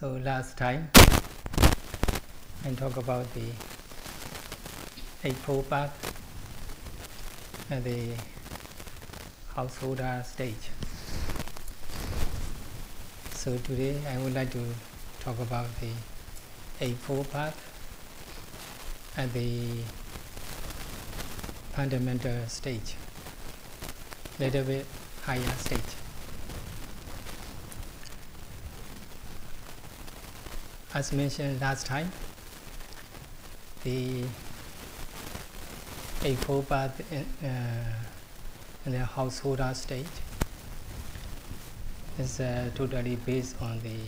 [0.00, 0.88] So last time
[2.64, 3.44] I talked about the
[5.24, 5.92] Eightfold Path
[7.68, 8.14] and the
[9.54, 10.70] householder stage.
[13.34, 14.64] So today I would like to
[15.20, 15.92] talk about the
[16.80, 17.60] Eightfold Path
[19.18, 19.82] at the
[21.72, 22.94] fundamental stage,
[24.38, 24.86] little bit
[25.26, 25.99] higher stage.
[30.92, 32.10] As mentioned last time,
[33.84, 34.24] the
[36.24, 37.94] Eightfold Path in, uh,
[38.84, 40.06] in the householder stage
[42.18, 43.98] is uh, totally based on the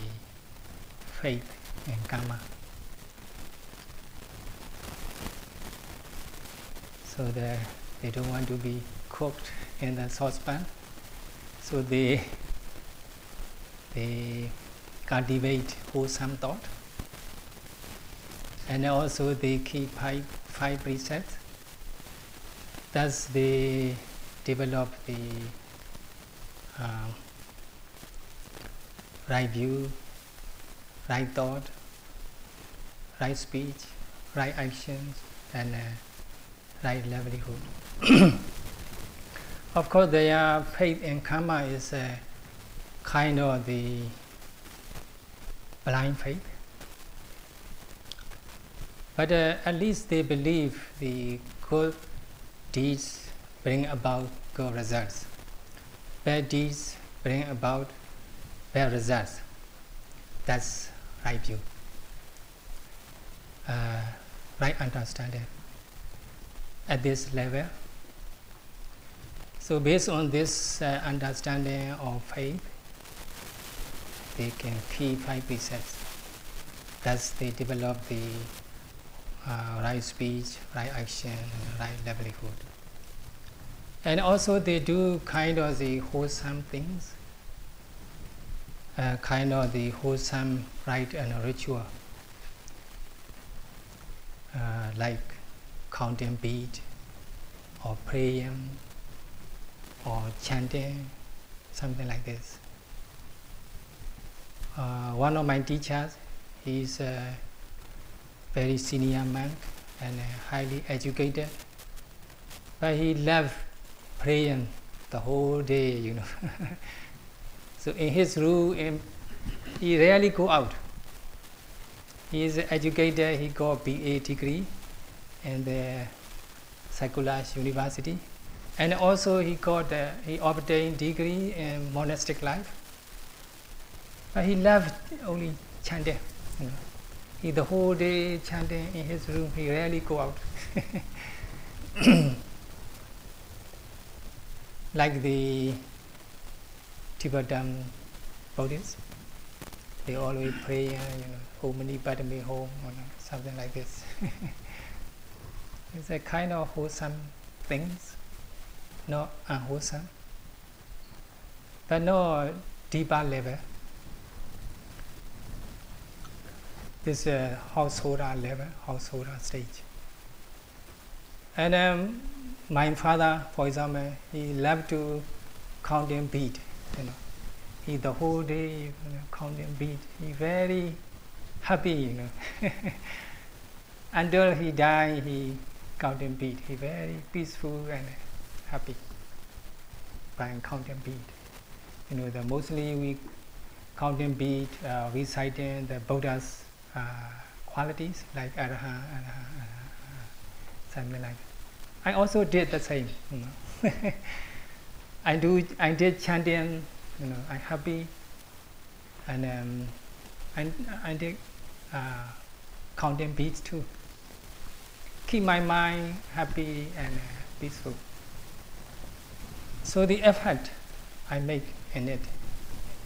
[1.21, 1.49] faith
[1.87, 2.37] and karma.
[7.05, 7.59] So that
[8.01, 10.65] they don't want to be cooked in the saucepan,
[11.61, 12.25] so they
[13.95, 14.49] they
[15.13, 16.63] cultivate wholesome thought.
[18.67, 21.35] And also they keep five, five precepts.
[22.93, 23.95] Thus they
[24.43, 25.19] develop the
[26.79, 27.09] uh,
[29.29, 29.91] right view
[31.09, 31.63] right thought
[33.21, 33.81] right speech
[34.35, 35.15] right actions
[35.53, 35.77] and uh,
[36.83, 37.61] right livelihood.
[39.75, 42.15] Of course their faith in karma is uh,
[43.03, 44.01] kind of the
[45.85, 46.43] blind faith.
[49.15, 51.39] But uh, at least they believe the
[51.69, 51.95] good
[52.71, 53.29] deeds
[53.63, 55.25] bring about good results.
[56.25, 57.89] Bad deeds bring about
[58.73, 59.39] bad results.
[60.45, 60.89] That's
[61.23, 61.59] right view.
[63.67, 64.01] Uh,
[64.59, 65.45] right understanding
[66.89, 67.65] at this level.
[69.59, 72.59] So based on this uh, understanding of faith,
[74.37, 75.97] they can keep five precepts.
[77.03, 78.21] Thus, they develop the
[79.47, 81.37] uh, right speech, right action,
[81.79, 82.57] right livelihood.
[84.05, 87.13] And also, they do kind of the wholesome things,
[88.97, 91.85] uh, kind of the wholesome rite and ritual,
[94.55, 95.35] uh, like
[95.91, 96.79] counting bead,
[97.85, 98.69] or praying,
[100.05, 101.09] or chanting,
[101.71, 102.57] something like this
[104.77, 106.15] uh, one of my teachers,
[106.65, 107.35] is a
[108.53, 109.51] very senior monk
[110.01, 110.19] and
[110.49, 111.47] highly educated,
[112.79, 113.53] but he loved
[114.19, 114.67] praying
[115.09, 116.23] the whole day, you know.
[117.79, 118.99] so in his room,
[119.79, 120.71] he rarely go out.
[122.31, 124.65] He is educated, he got BA degree
[125.43, 126.07] in the
[126.91, 128.17] Sakulas University.
[128.79, 132.82] And also he got, uh, he obtained degree in monastic life
[134.33, 134.93] but he loved
[135.25, 136.17] only chanting.
[136.59, 136.73] You know.
[137.41, 139.51] He the whole day chanting in his room.
[139.55, 140.37] He rarely go out.
[144.95, 145.73] like the
[147.19, 147.83] Tibetan
[148.55, 148.97] Buddhists,
[150.05, 152.67] they always pray, uh, you know, Om Mani Padme you know,
[153.19, 154.03] something like this.
[155.95, 157.13] it's a kind of wholesome
[157.63, 158.15] things,
[159.07, 160.07] not unwholesome,
[161.87, 162.53] but no
[162.89, 163.57] deeper level.
[167.03, 169.83] This uh, householder level, householder stage.
[171.57, 172.21] And um,
[172.69, 175.21] my father, for example, he loved to
[175.83, 176.59] count in beat,
[176.97, 177.11] You know,
[177.85, 179.99] he the whole day you know, counting bead.
[180.19, 180.95] He very
[181.61, 182.69] happy, you know.
[184.13, 185.57] Until he died, he
[185.99, 186.59] counting beat.
[186.67, 188.05] He very peaceful and
[188.67, 188.95] happy
[190.37, 191.27] by counting beat.
[192.09, 193.17] You know, the mostly we
[193.97, 196.63] counting beat, uh, reciting the Buddha's
[197.65, 200.23] qualities like araha, araha, araha,
[200.93, 201.53] something like that.
[202.05, 203.07] I also did the same.
[203.31, 203.91] You know.
[205.25, 205.65] I do.
[205.79, 206.83] I did chanting.
[207.19, 208.07] You know, I happy,
[209.27, 209.87] and um,
[210.57, 210.71] I
[211.03, 211.37] I did
[211.93, 212.27] uh,
[212.97, 213.83] counting beats too.
[215.27, 217.19] Keep my mind happy and uh,
[217.59, 217.93] peaceful.
[219.83, 220.69] So the effort
[221.29, 221.63] I make
[221.93, 222.19] in it,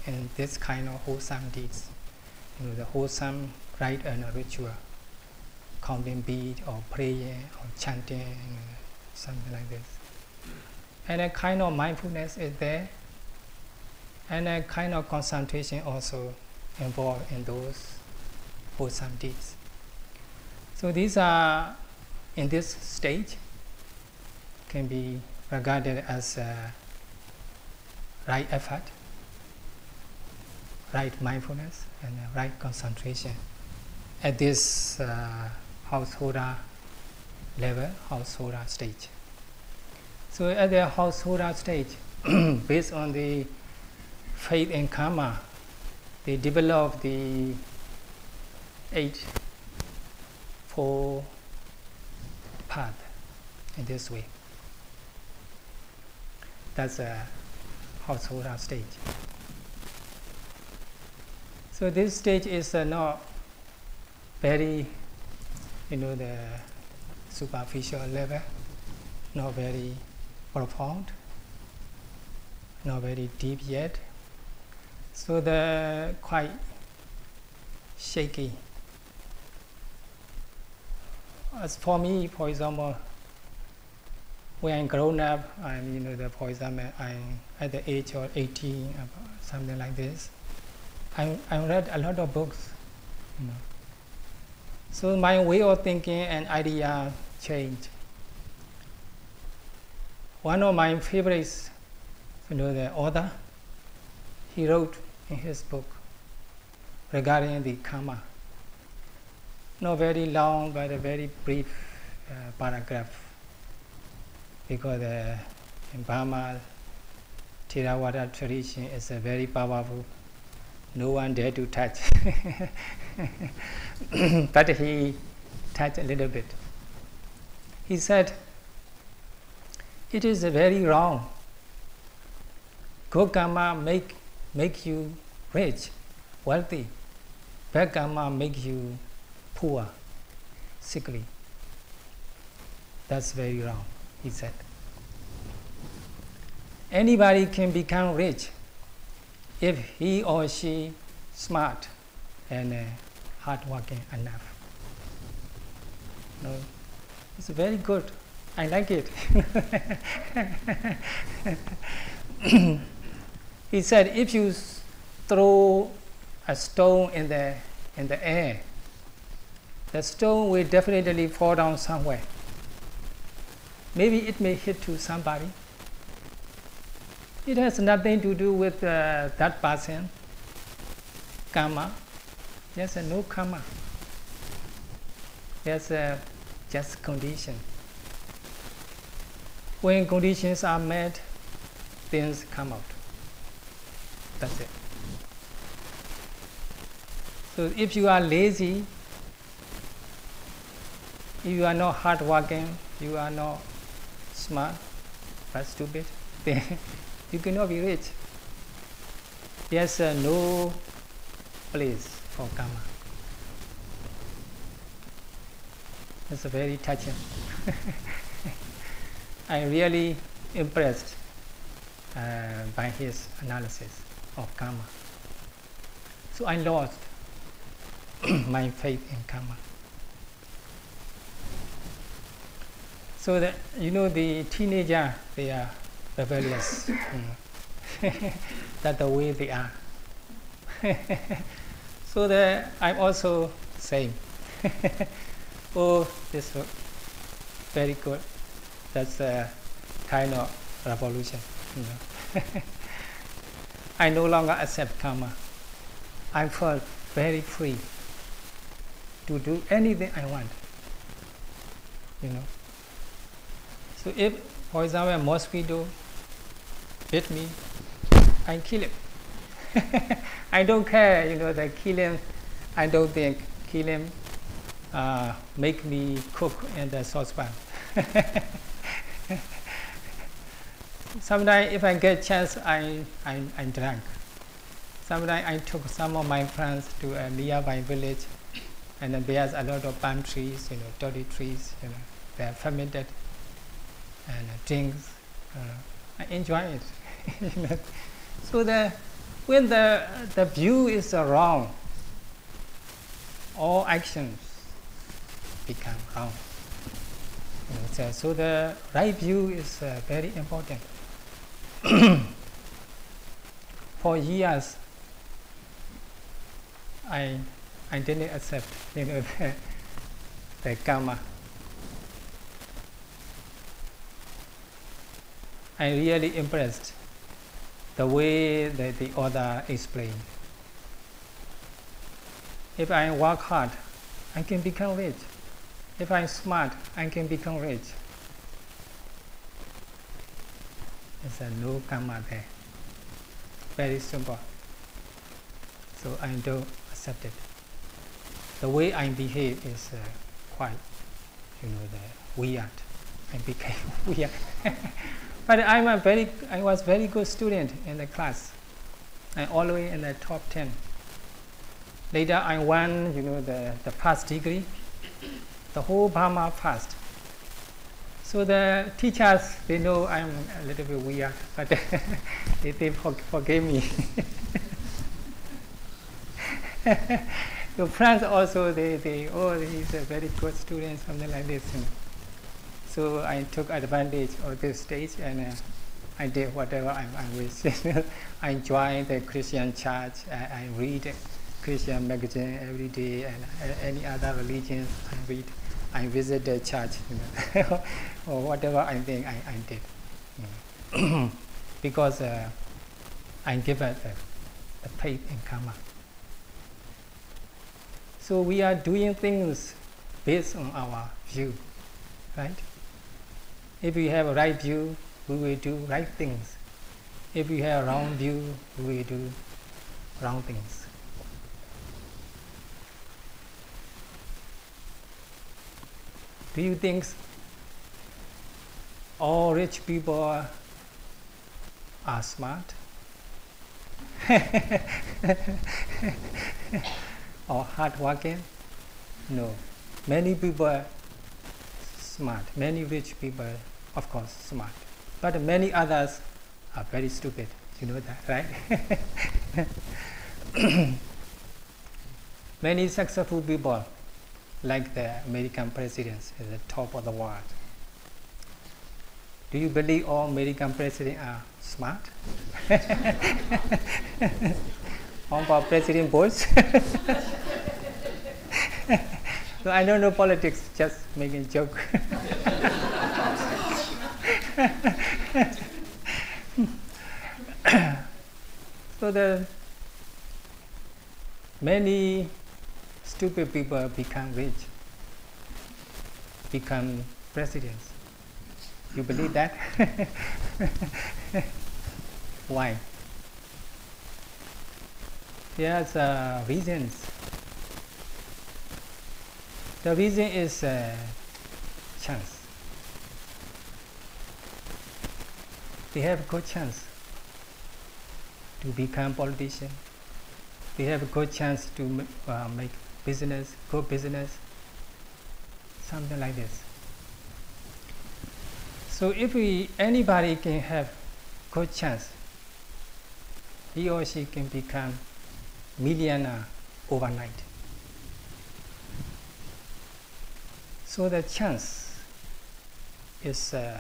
[0.06, 1.88] in this kind of wholesome deeds,
[2.60, 4.72] you know, the wholesome rite and a ritual,
[5.82, 8.58] counting bead or prayer or chanting,
[9.14, 9.98] something like this.
[11.08, 12.90] And a kind of mindfulness is there,
[14.30, 16.34] and a kind of concentration also
[16.80, 17.98] involved in those
[18.78, 19.56] wholesome deeds.
[20.76, 21.76] So these are,
[22.36, 23.38] in this stage,
[24.70, 26.38] can be regarded as
[28.28, 28.84] right effort.
[30.94, 33.32] right mindfulness and right concentration
[34.24, 35.50] at this uh,
[35.86, 36.56] householder
[37.60, 39.10] level, householder stage.
[40.32, 41.88] So at the householder stage,
[42.68, 43.46] based on the
[44.36, 45.40] faith and karma,
[46.26, 47.54] they develop the
[48.94, 49.24] eight
[50.68, 51.24] four
[52.70, 52.94] path
[53.78, 54.26] in this way.
[56.76, 57.26] That's a
[58.06, 58.84] householder stage.
[61.72, 63.22] So this stage is uh, not
[64.42, 64.86] very,
[65.90, 66.38] you know, the
[67.30, 68.40] superficial level,
[69.34, 69.94] not very
[70.54, 71.12] profound,
[72.86, 73.98] not very deep yet.
[75.14, 76.52] So the quite
[77.98, 78.52] shaky.
[81.60, 82.96] As for me, for example,
[84.62, 88.36] when I'm grown up, I'm, you know, the, for example, I'm at the age of
[88.36, 88.94] 18,
[89.42, 90.30] something like this.
[91.18, 92.70] I, I read a lot of books.
[93.40, 93.54] You know.
[94.92, 97.12] So my way of thinking and idea
[97.42, 97.88] changed.
[100.42, 101.70] One of my favorites,
[102.50, 103.30] you know, the author,
[104.56, 104.96] he wrote
[105.30, 105.86] in his book
[107.12, 108.22] regarding the karma.
[109.80, 111.68] Not very long, but a very brief
[112.30, 113.24] uh, paragraph.
[114.68, 115.38] Because uh,
[115.94, 116.60] in Burma,
[117.70, 120.04] Theravada tradition is a very powerful
[120.98, 122.00] no one dare to touch.
[124.52, 125.14] but he
[125.76, 126.46] touched a little bit.
[127.88, 128.34] He said,
[130.12, 131.28] It is very wrong.
[133.12, 134.16] Good karma make,
[134.56, 135.14] make you
[135.54, 135.92] rich,
[136.44, 136.88] wealthy.
[137.72, 138.98] Bad karma make you
[139.54, 139.88] poor,
[140.82, 141.24] sickly.
[143.08, 143.86] That's very wrong,
[144.24, 144.54] he said.
[146.92, 148.50] Anybody can become rich
[149.60, 150.94] if he or she
[151.34, 151.88] smart
[152.50, 152.84] and uh,
[153.42, 154.54] hardworking enough.
[156.44, 156.54] No,
[157.38, 158.04] it's very good.
[158.58, 159.08] I like it.
[163.72, 164.54] he said, if you
[165.28, 165.92] throw
[166.48, 167.56] a stone in the
[167.98, 168.62] in the air,
[169.92, 172.22] the stone will definitely fall down somewhere.
[173.96, 175.50] Maybe it may hit to somebody,
[177.48, 180.10] it has nothing to do with uh, that person,
[181.54, 181.92] karma.
[182.76, 183.62] There's no karma.
[185.64, 186.20] There's a
[186.70, 187.56] just condition.
[189.82, 191.22] When conditions are met,
[192.10, 192.82] things come out.
[194.40, 194.68] That's it.
[197.56, 198.86] So if you are lazy,
[201.46, 203.62] if you are not hardworking, you are not
[204.34, 204.76] smart,
[205.54, 206.06] but stupid,
[206.44, 206.78] then
[207.32, 208.10] you cannot be rich.
[209.70, 210.72] There's uh, no
[211.72, 212.82] place for karma.
[216.30, 217.14] It's very touching.
[219.50, 220.16] I'm really
[220.56, 221.16] impressed
[222.16, 224.02] uh, by his analysis
[224.38, 224.84] of karma.
[226.34, 226.98] So I lost
[228.48, 229.58] my faith in karma.
[233.20, 235.70] So that you know the teenager they are
[236.18, 236.90] rebellious.
[236.90, 238.34] mm.
[238.82, 239.72] That's the way they are.
[242.06, 244.14] so that I'm also same.
[245.76, 246.52] oh, this
[247.74, 248.20] very good.
[248.94, 249.50] That's a
[250.08, 250.50] kind of
[250.86, 251.40] revolution.
[251.76, 252.42] You know.
[254.00, 255.32] I no longer accept karma.
[256.34, 256.82] I felt
[257.14, 257.78] very free
[259.28, 260.50] to do anything I want.
[262.22, 262.44] You know.
[263.98, 264.40] So if,
[264.72, 265.86] for example, a mosquito
[267.12, 267.48] bit me,
[268.48, 268.92] I kill him.
[270.52, 272.20] I don't care, you know, they kill him.
[272.76, 274.12] I don't think killing
[274.94, 277.50] uh, make me cook in the saucepan.
[281.20, 284.02] Sometimes if I get chance, I, I, I drink.
[285.06, 288.26] Sometimes I took some of my friends to a nearby village
[289.02, 291.96] and there's a lot of palm trees, you know, toddy trees, you know,
[292.38, 293.06] they're fermented
[294.28, 295.12] and drinks.
[295.56, 295.60] Uh,
[296.20, 296.82] I enjoy it.
[298.44, 298.92] so the
[299.46, 301.74] when the the view is wrong,
[303.58, 304.40] all actions
[305.68, 306.32] become wrong.
[307.92, 310.80] So, so the right view is uh, very important.
[314.00, 314.78] For years,
[317.10, 317.40] I
[317.92, 319.24] I didn't accept the,
[320.64, 321.20] the karma
[325.80, 326.94] I really impressed
[327.96, 330.22] the way that the author explained
[332.78, 333.72] If I work hard,
[334.36, 335.16] I can become rich.
[336.00, 337.82] If I'm smart, I can become rich.
[341.24, 342.46] There's a no karma there.
[343.76, 344.38] Very simple.
[346.04, 347.32] So I don't accept it.
[348.62, 349.98] The way I behave is uh,
[350.56, 350.78] quite,
[351.64, 352.70] you know, the weird.
[353.34, 354.30] I became weird.
[355.48, 358.52] but I'm a very, I was very good student in the class.
[359.36, 360.72] I always in the top 10.
[362.14, 364.64] Later I won, you know, the, the pass degree.
[365.74, 366.96] The whole Burma passed.
[368.24, 370.32] So the teachers, they know I'm
[370.62, 371.70] a little bit weird, but
[372.62, 373.84] they, they forgave me.
[377.78, 381.64] Your friends also, they, they, oh, he's a very good student, something like this.
[381.74, 381.88] You know.
[382.98, 385.52] So I took advantage of this stage and uh,
[386.18, 388.04] I did whatever I, I wish.
[388.42, 391.14] I joined the Christian church, I, I read
[391.62, 395.44] Christian magazine every day and uh, any other religions I read.
[395.94, 397.84] I visit the church, you know,
[398.28, 399.58] or whatever I think I, I
[400.98, 401.30] did.
[401.84, 402.50] Because uh,
[403.46, 404.10] I give it the,
[404.82, 405.76] the faith in karma.
[408.22, 409.76] So we are doing things
[410.26, 411.54] based on our view,
[412.36, 412.56] right?
[413.82, 414.96] If we have a right view,
[415.28, 416.56] we will do right things.
[417.36, 419.32] If we have a wrong view, we will do
[420.22, 420.88] wrong things.
[426.56, 427.06] Do you think
[429.20, 430.44] all rich people
[432.06, 432.74] are smart?
[437.48, 438.42] or hardworking?
[439.30, 439.54] No.
[440.08, 440.86] Many people are
[442.18, 442.44] smart.
[442.56, 443.46] Many rich people,
[443.96, 444.72] of course, smart.
[445.22, 446.20] But many others
[446.76, 447.48] are very stupid.
[447.80, 448.46] You know that, right?
[452.62, 453.86] many successful people
[454.64, 457.44] like the American presidents at the top of the world.
[459.52, 462.02] Do you believe all American presidents are smart?
[465.30, 466.46] How about President Bush?
[469.68, 471.76] so I don't know politics, just making joke.
[478.98, 479.46] so the
[481.60, 482.30] many
[483.04, 484.56] stupid people become rich,
[486.50, 487.90] become presidents.
[488.96, 489.52] You believe that?
[492.48, 492.78] Why?
[495.58, 497.17] There's uh, reasons.
[499.88, 500.94] The reason is uh,
[502.02, 502.42] chance.
[505.94, 506.84] They have good chance
[508.60, 509.70] to become politician.
[510.76, 512.72] They have a good chance to uh, make
[513.06, 514.38] business, good business,
[515.84, 516.62] something like this.
[518.90, 520.92] So if we, anybody can have
[521.50, 522.10] good chance,
[523.74, 525.00] he or she can become
[525.80, 526.46] millionaire
[526.92, 527.47] overnight.
[530.98, 531.94] So the chance
[533.24, 533.80] is uh,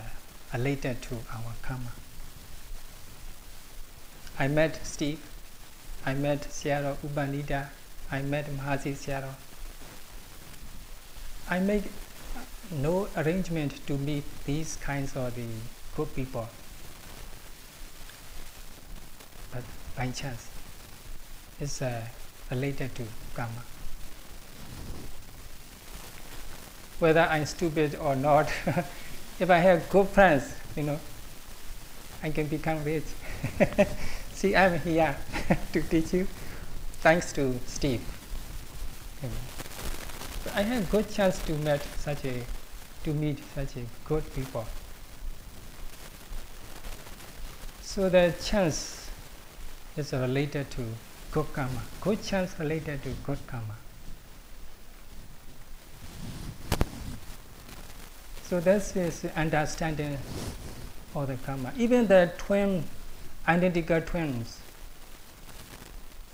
[0.53, 1.91] related to our karma.
[4.37, 5.19] I met Steve,
[6.05, 7.69] I met Sayadaw U Pandita
[8.11, 9.33] I met Mahasi Sayadaw.
[11.49, 11.85] I make
[12.71, 15.47] no arrangement to meet these kinds of the
[15.95, 16.47] good people,
[19.51, 19.63] but
[19.95, 20.51] by chance,
[21.59, 21.99] it's uh,
[22.51, 23.63] related to karma.
[26.99, 28.51] Whether I'm stupid or not,
[29.39, 30.99] if I have good friends, you know,
[32.23, 33.05] I can become rich.
[34.33, 35.15] See, I'm here
[35.73, 36.27] to teach you
[37.01, 38.01] thanks to Steve.
[40.53, 42.43] I had good chance to meet such a
[43.03, 44.65] to meet such a good people.
[47.81, 49.09] So the chance
[49.95, 50.85] is related to
[51.31, 51.81] good karma.
[52.01, 53.75] Good chance related to good karma.
[58.49, 60.17] So this is understanding
[61.13, 61.73] of the karma.
[61.77, 62.85] Even the twin,
[63.45, 64.61] identical twins,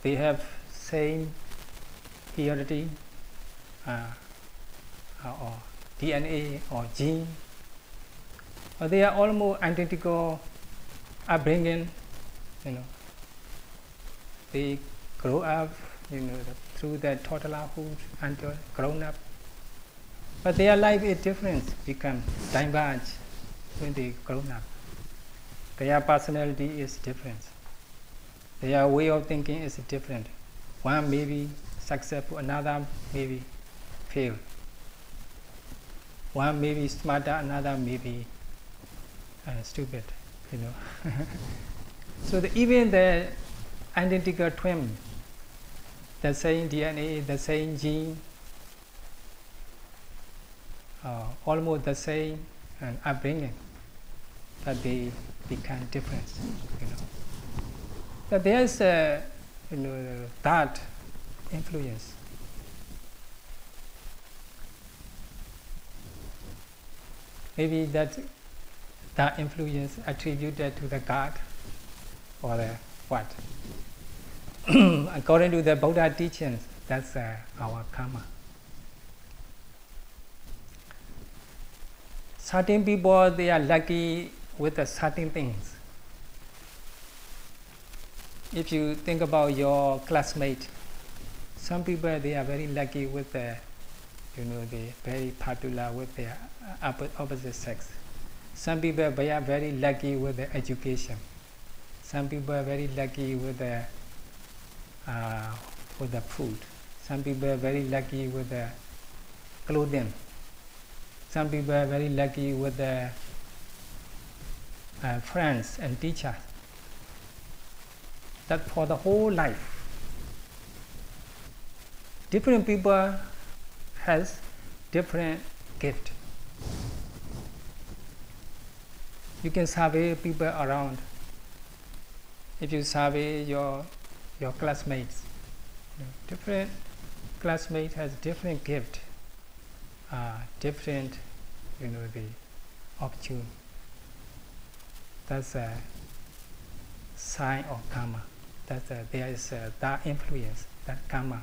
[0.04, 1.32] they have same
[2.38, 2.88] heredity
[3.88, 4.06] uh,
[5.26, 5.54] uh, or
[6.00, 7.26] DNA or gene.
[8.80, 10.40] They are almost identical
[11.28, 11.90] upbringing,
[12.64, 12.84] you know.
[14.52, 14.78] They
[15.18, 15.74] grow up,
[16.12, 16.38] you know,
[16.76, 19.16] through their toddlerhood until grown up.
[20.44, 22.22] But their life is different, become
[22.52, 23.00] diverge
[23.80, 24.62] when they grown up.
[25.78, 27.40] Their personality is different.
[28.60, 30.28] Their way of thinking is different.
[30.82, 33.42] One maybe successful, another maybe
[34.10, 34.36] fail.
[36.34, 38.26] One may be smarter, another may be
[39.48, 40.04] uh, stupid,
[40.52, 40.74] you know.
[42.24, 43.28] so the, even the
[43.96, 44.90] identical twin,
[46.22, 48.18] the same DNA, the same gene,
[51.04, 52.40] uh, almost the same
[52.82, 53.54] and upbringing,
[54.66, 55.12] but they
[55.50, 56.24] become different,
[56.80, 57.02] you know.
[58.30, 59.24] But there's a,
[59.72, 60.82] you know, that
[61.52, 62.14] influence.
[67.58, 68.18] Maybe that
[69.16, 71.34] that influence attributed to the God
[72.42, 72.76] or the
[73.08, 73.26] what?
[75.16, 78.24] According to the Buddha teachings, that's uh, our karma.
[82.54, 84.30] Certain people they are lucky
[84.60, 85.74] with certain things.
[88.54, 90.68] If you think about your classmate,
[91.58, 93.58] some people they are very lucky with the,
[94.38, 96.38] you know, they very popular with their
[97.18, 97.90] opposite sex.
[98.54, 101.18] Some people they are very lucky with the education.
[102.04, 103.82] Some people are very lucky with the
[105.08, 105.56] uh,
[106.00, 106.58] with the food.
[107.02, 108.68] Some people are very lucky with the
[109.66, 110.14] clothing.
[111.34, 113.12] Some people are very lucky with their
[115.04, 116.36] uh, friends and teachers.
[118.50, 119.64] That for the whole life.
[122.30, 123.16] Different people
[124.04, 124.40] has
[124.92, 125.40] different
[125.80, 126.12] gift.
[129.42, 131.00] You can survey people around.
[132.62, 133.88] If you survey your
[134.40, 135.24] your classmates,
[136.28, 136.70] different
[137.40, 139.00] classmate has different gift
[140.14, 141.18] uh, different,
[141.82, 142.22] you know, the
[143.02, 143.48] opportunity.
[145.28, 145.74] That's a
[147.16, 148.22] sign of karma.
[148.68, 151.42] That uh, there is uh, that influence, that karma.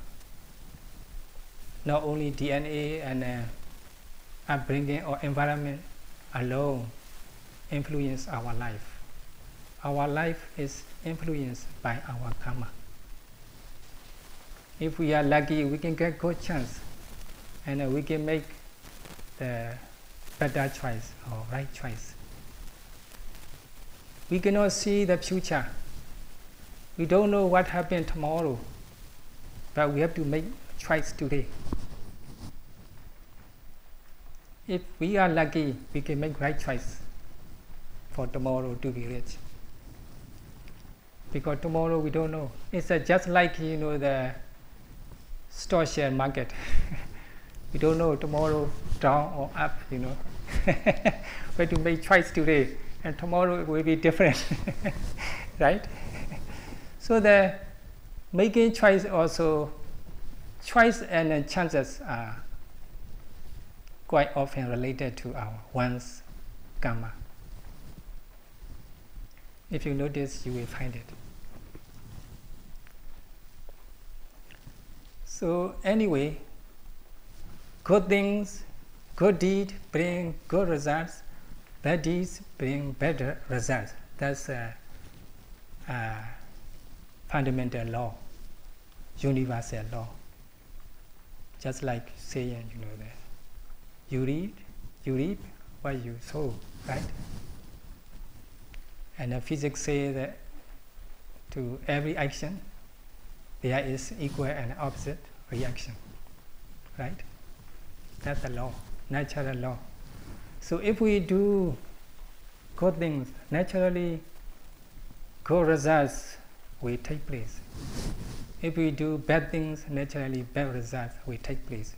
[1.84, 5.80] Not only DNA and uh, upbringing or environment
[6.34, 6.86] alone
[7.72, 9.00] influence our life.
[9.82, 12.68] Our life is influenced by our karma.
[14.78, 16.80] If we are lucky, we can get good chance,
[17.66, 18.44] and uh, we can make
[19.40, 19.74] the
[20.38, 22.14] better choice or right choice.
[24.30, 25.66] We cannot see the future.
[26.96, 28.58] We don't know what happened tomorrow,
[29.74, 30.44] but we have to make
[30.78, 31.46] choice today.
[34.68, 37.00] If we are lucky, we can make right choice
[38.12, 39.36] for tomorrow to be rich.
[41.32, 42.50] Because tomorrow we don't know.
[42.70, 44.32] It's just like you know the
[45.48, 46.52] stock share market.
[47.72, 50.16] we don't know tomorrow down or up, you know.
[50.64, 54.44] have to make choice today, and tomorrow it will be different,
[55.58, 55.84] right?
[56.98, 57.54] so the
[58.32, 59.70] making choice also,
[60.64, 62.42] choice and chances are
[64.08, 66.22] quite often related to our one's
[66.80, 67.12] karma.
[69.70, 71.06] If you notice, you will find it.
[75.24, 76.38] So anyway,
[77.90, 78.62] Good things,
[79.16, 81.22] good deed bring good results.
[81.82, 83.94] Bad deeds bring better results.
[84.16, 84.72] That's a,
[85.88, 86.14] a
[87.26, 88.14] fundamental law,
[89.18, 90.06] universal law.
[91.60, 93.16] Just like saying, you know that
[94.08, 94.52] you read,
[95.04, 95.40] you reap
[95.82, 96.54] what you sow,
[96.88, 97.02] right?
[99.18, 100.36] And the physics say that
[101.50, 102.60] to every action
[103.62, 105.18] there is equal and opposite
[105.50, 105.94] reaction,
[106.96, 107.20] right?
[108.22, 108.72] That's the law,
[109.08, 109.78] natural law.
[110.60, 111.76] So if we do
[112.76, 114.20] good things, naturally
[115.44, 116.36] good results
[116.80, 117.60] will take place.
[118.62, 121.94] If we do bad things, naturally bad results will take place.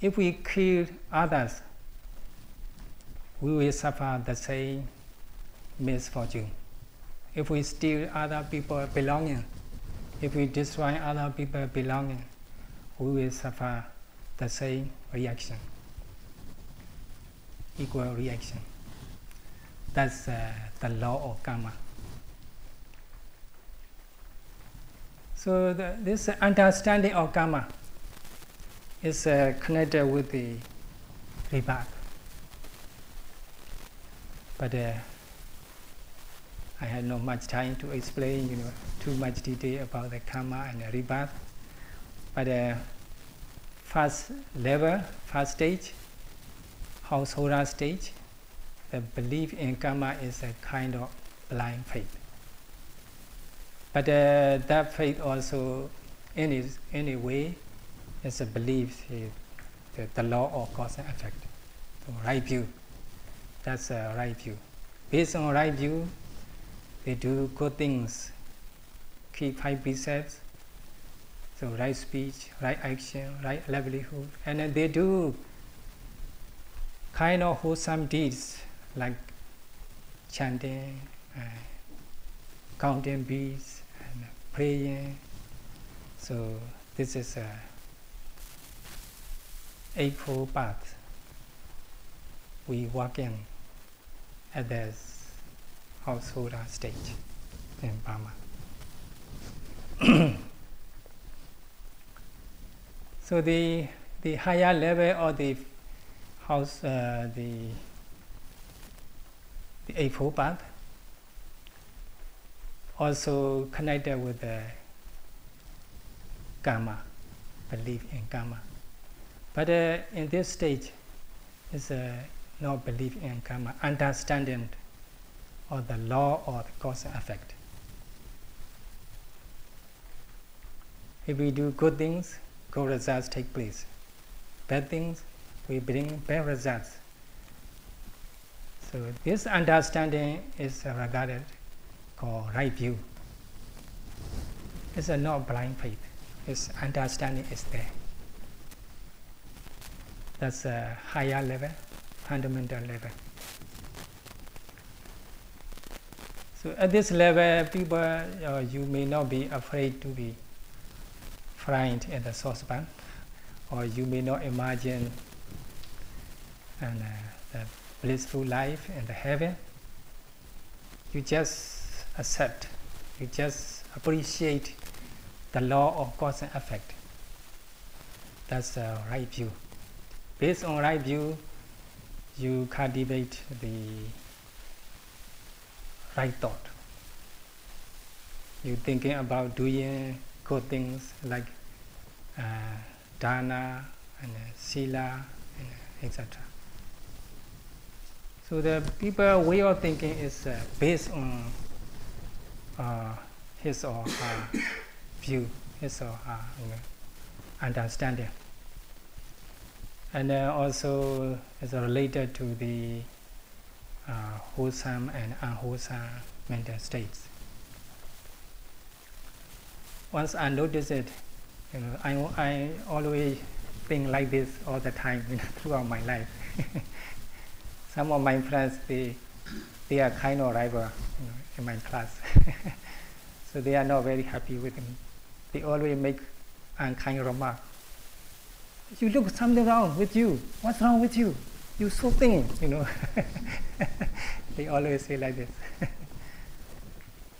[0.00, 1.60] If we kill others,
[3.40, 4.88] we will suffer the same
[5.78, 6.50] misfortune.
[7.34, 9.44] If we steal other people's belonging,
[10.20, 12.24] if we destroy other people's belonging,
[12.98, 13.84] we will suffer
[14.36, 15.56] the same reaction,
[17.78, 18.58] equal reaction.
[19.94, 21.72] That's uh, the law of karma.
[25.34, 27.68] So the, this understanding of karma
[29.02, 30.56] is uh, connected with the
[31.52, 31.94] rebirth.
[34.58, 34.92] But uh,
[36.80, 40.68] I had not much time to explain, you know, too much detail about the karma
[40.70, 41.30] and the rebirth.
[42.34, 42.74] But uh,
[43.88, 45.92] first level, first stage,
[47.04, 48.12] householder stage,
[48.90, 51.10] the belief in karma is a kind of
[51.48, 52.16] blind faith.
[53.94, 55.88] But uh, that faith also
[56.36, 57.54] any any way
[58.22, 61.36] is a belief the, the law of cause and effect.
[62.06, 62.68] So right view.
[63.64, 64.56] That's a right view.
[65.10, 66.06] Based on right view,
[67.04, 68.30] they do good things,
[69.32, 70.40] keep five precepts,
[71.58, 75.34] so right speech, right action, right livelihood, and they do
[77.12, 78.58] kind of wholesome deeds
[78.94, 79.16] like
[80.30, 81.00] chanting,
[81.36, 81.40] uh,
[82.78, 85.18] counting beads, and praying.
[86.18, 86.54] So
[86.96, 87.60] this is a
[89.96, 90.94] eightfold path
[92.68, 93.34] we walk in
[94.54, 95.26] at this
[96.04, 96.94] household stage
[97.82, 98.32] in Burma.
[103.28, 103.86] so the
[104.22, 105.54] the higher level or the
[106.46, 107.68] house uh, the
[109.86, 110.62] the eightfold path
[112.98, 114.62] also connected with the
[116.62, 116.98] karma,
[117.70, 118.60] belief in karma.
[119.54, 120.90] But uh, in this stage,
[121.72, 122.12] is uh,
[122.60, 124.68] not belief in karma, understanding
[125.70, 127.54] of the law or the cause and effect.
[131.26, 132.38] If we do good things,
[132.70, 133.86] good results take place.
[134.66, 135.22] Bad things,
[135.68, 136.96] we bring bad results.
[138.90, 141.42] So this understanding is regarded
[142.16, 142.98] called right view.
[144.96, 145.98] It's not blind faith.
[146.46, 147.86] Its understanding is there.
[150.40, 151.70] That's a higher level,
[152.24, 153.10] fundamental level.
[156.62, 160.34] So at this level, people, uh, you may not be afraid to be
[161.68, 162.86] in the saucepan,
[163.70, 165.10] or you may not imagine
[166.80, 167.04] and, uh,
[167.52, 167.60] the
[168.00, 169.54] blissful life in the heaven.
[171.12, 172.68] You just accept,
[173.20, 174.74] you just appreciate
[175.52, 176.92] the law of cause and effect.
[178.48, 179.50] That's the right view.
[180.38, 181.36] Based on right view,
[182.38, 184.04] you cultivate the
[186.16, 186.64] right thought.
[188.64, 191.44] You're thinking about doing good things like
[192.38, 192.42] uh,
[193.18, 193.84] dana
[194.22, 195.24] and uh, sila
[195.58, 196.26] and uh, etc.
[198.48, 201.44] So the people way of thinking is uh, based on
[202.78, 203.14] uh,
[203.62, 204.48] his or her
[205.20, 205.48] view,
[205.80, 206.80] his or her you know,
[207.60, 208.28] understanding
[210.14, 213.00] and uh, also is related to the
[214.08, 214.12] uh,
[214.56, 216.00] wholesome and unwholesome
[216.48, 217.28] mental states.
[220.10, 221.06] Once I notice it,
[221.72, 223.38] you know, I, I always
[223.86, 226.28] think like this all the time you know, throughout my life.
[227.94, 229.14] Some of my friends, they,
[229.88, 232.18] they are kind of rival you know, in my class.
[233.52, 234.94] so they are not very happy with me.
[235.52, 236.20] They always make
[236.78, 237.62] unkind remarks
[239.00, 240.40] you look something wrong with you.
[240.62, 241.34] What's wrong with you?
[241.78, 242.86] You so thin, you know.
[244.56, 245.48] they always say like this.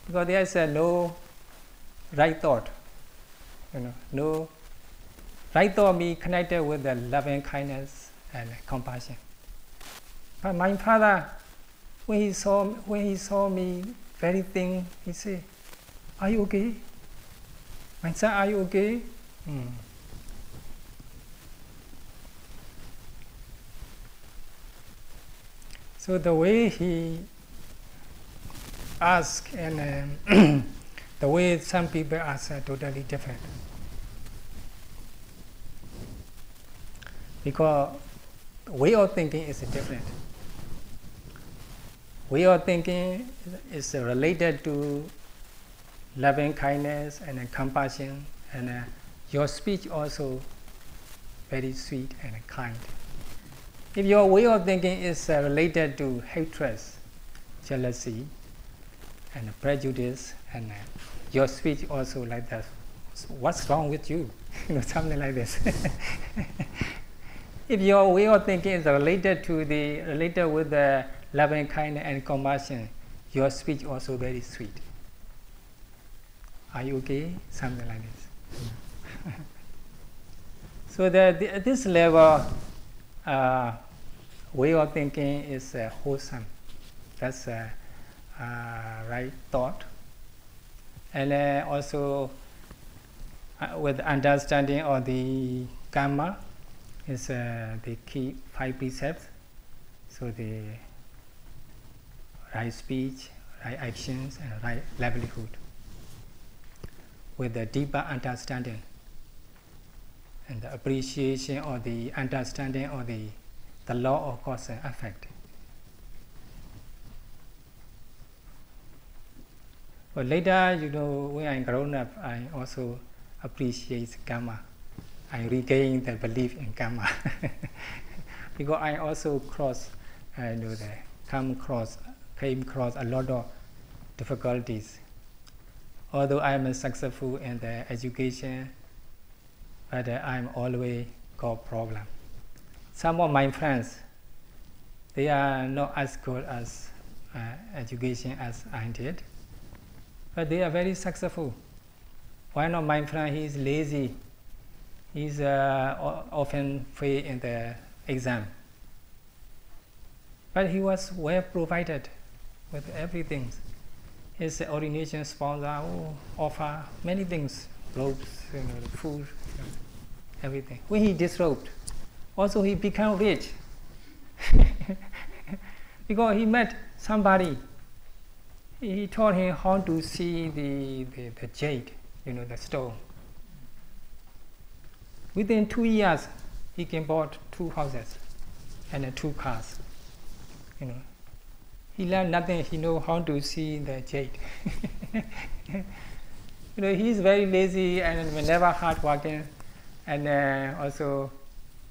[0.07, 1.17] because there's uh, no
[2.15, 2.69] right thought.
[3.75, 4.49] You know, no
[5.55, 9.17] right thought me connected with the loving kindness and compassion.
[10.43, 11.27] But my father,
[12.07, 13.85] when he saw when he saw me
[14.19, 15.43] very thin, he said,
[16.21, 16.75] "Are you okay?
[18.03, 19.03] My son, are you okay?"
[19.49, 19.69] Mm.
[25.99, 27.19] So the way he
[29.01, 30.65] asks and um,
[31.21, 33.41] the way some people ask are totally different.
[37.45, 37.97] Because
[38.69, 40.05] way of thinking is different.
[42.31, 43.29] Way of thinking
[43.73, 45.05] is related to
[46.17, 48.81] loving kindness and compassion, and uh,
[49.31, 50.41] your speech also
[51.49, 52.77] very sweet and kind.
[53.97, 56.79] If your way of thinking is uh, related to hatred,
[57.67, 58.27] jealousy,
[59.35, 60.75] and prejudice, and uh,
[61.33, 62.65] your speech also like that,
[63.29, 64.31] what's wrong with you?
[64.69, 65.59] you know, something like this.
[67.69, 72.25] if your way of thinking is related to the related with the loving kindness and
[72.25, 72.89] compassion,
[73.33, 74.73] your speech also very sweet.
[76.75, 77.33] Are you okay?
[77.51, 79.35] Something like this.
[80.89, 82.45] so that this level
[83.27, 83.73] uh,
[84.53, 86.47] way of thinking is uh, wholesome.
[87.19, 87.69] That's uh,
[88.39, 89.85] right thought.
[91.15, 92.31] And uh, also
[93.61, 96.39] uh, with understanding of the karma
[97.07, 99.27] is uh, the key five precepts.
[100.09, 100.63] So the
[102.55, 103.31] right speech,
[103.65, 105.49] right actions, and right livelihood.
[107.37, 108.83] With a deeper understanding
[110.49, 113.29] and the appreciation or the understanding of the,
[113.87, 115.27] the law of cause and effect.
[120.19, 122.99] But later, you know, when I grown up, I also
[123.45, 124.59] appreciate karma.
[125.33, 127.09] I regain the belief in karma
[128.59, 129.91] because I also cross,
[130.37, 131.99] I know that come across,
[132.37, 133.47] came across a lot of
[134.17, 134.99] difficulties.
[136.13, 138.71] Although I am successful in the education,
[139.89, 142.03] but I'm always got problem.
[142.93, 144.01] Some of my friends,
[145.15, 146.89] they are not as good as
[147.37, 147.39] uh,
[147.77, 149.23] education as I did,
[150.39, 151.53] but they are very successful.
[152.53, 154.15] One of my friends, he is lazy.
[155.13, 157.75] He's uh, often fail in the
[158.07, 158.47] exam.
[160.55, 162.09] But he was well provided
[162.71, 163.51] with everything.
[164.39, 169.27] His ordination sponsor oh, offer many things, robes, you know, food,
[170.45, 170.79] everything.
[170.87, 171.69] When he disrobed,
[172.37, 173.51] also he became rich.
[176.07, 177.59] because he met somebody.
[178.81, 181.91] He taught him how to see the, the, the jade,
[182.25, 182.95] you know, the stone.
[185.35, 186.29] Within two years,
[186.77, 188.19] he can bought two houses
[188.93, 189.79] and two cars.
[190.81, 190.95] You know,
[191.97, 192.65] he learned nothing.
[192.65, 194.39] He know how to see the jade.
[195.13, 195.23] you
[196.77, 199.43] know, he's very lazy and never hard working,
[200.07, 201.33] and uh, also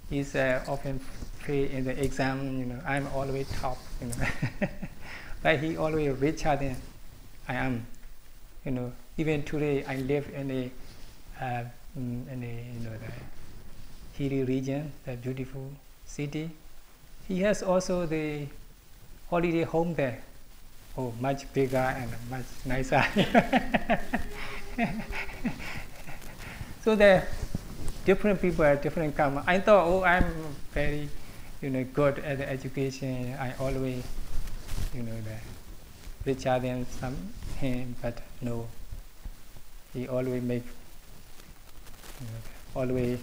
[0.10, 1.00] he's uh, often
[1.39, 2.60] fail in the exam.
[2.60, 3.78] You know, I'm always top.
[4.00, 4.67] You know,
[5.41, 6.78] but he always richer than
[7.47, 7.86] I am.
[8.65, 10.71] You know, even today I live in a
[11.43, 11.63] uh,
[11.95, 13.12] in a you know the
[14.17, 15.71] hilly region, the beautiful
[16.06, 16.50] city.
[17.28, 18.47] He has also the
[19.30, 20.19] holiday home there.
[20.97, 23.04] Oh, much bigger and much nicer.
[26.84, 27.23] so the
[28.06, 29.43] different people have different karma.
[29.45, 30.26] I thought, oh, I'm
[30.71, 31.10] very,
[31.62, 33.36] you know, good at the education.
[33.39, 34.04] I always,
[34.94, 35.38] you know, the
[36.30, 37.16] richer than some
[37.58, 38.68] him, but no.
[39.94, 40.63] He always make,
[42.20, 43.20] you know, always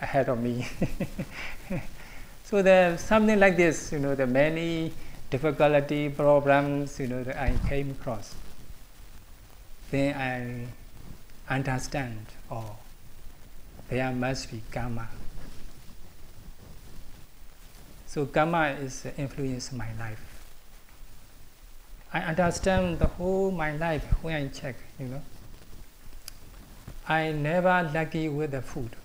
[0.00, 0.66] ahead of me.
[2.44, 4.92] so there's something like this, you know, the many
[5.30, 8.34] difficulty, problems, you know, that I came across.
[9.90, 10.68] Then
[11.48, 12.76] I understand, oh,
[13.88, 15.08] there must be karma.
[18.06, 20.25] So karma is influence my life.
[22.16, 25.22] I understand the whole my life when I check, you know.
[27.06, 28.96] I never lucky with the food.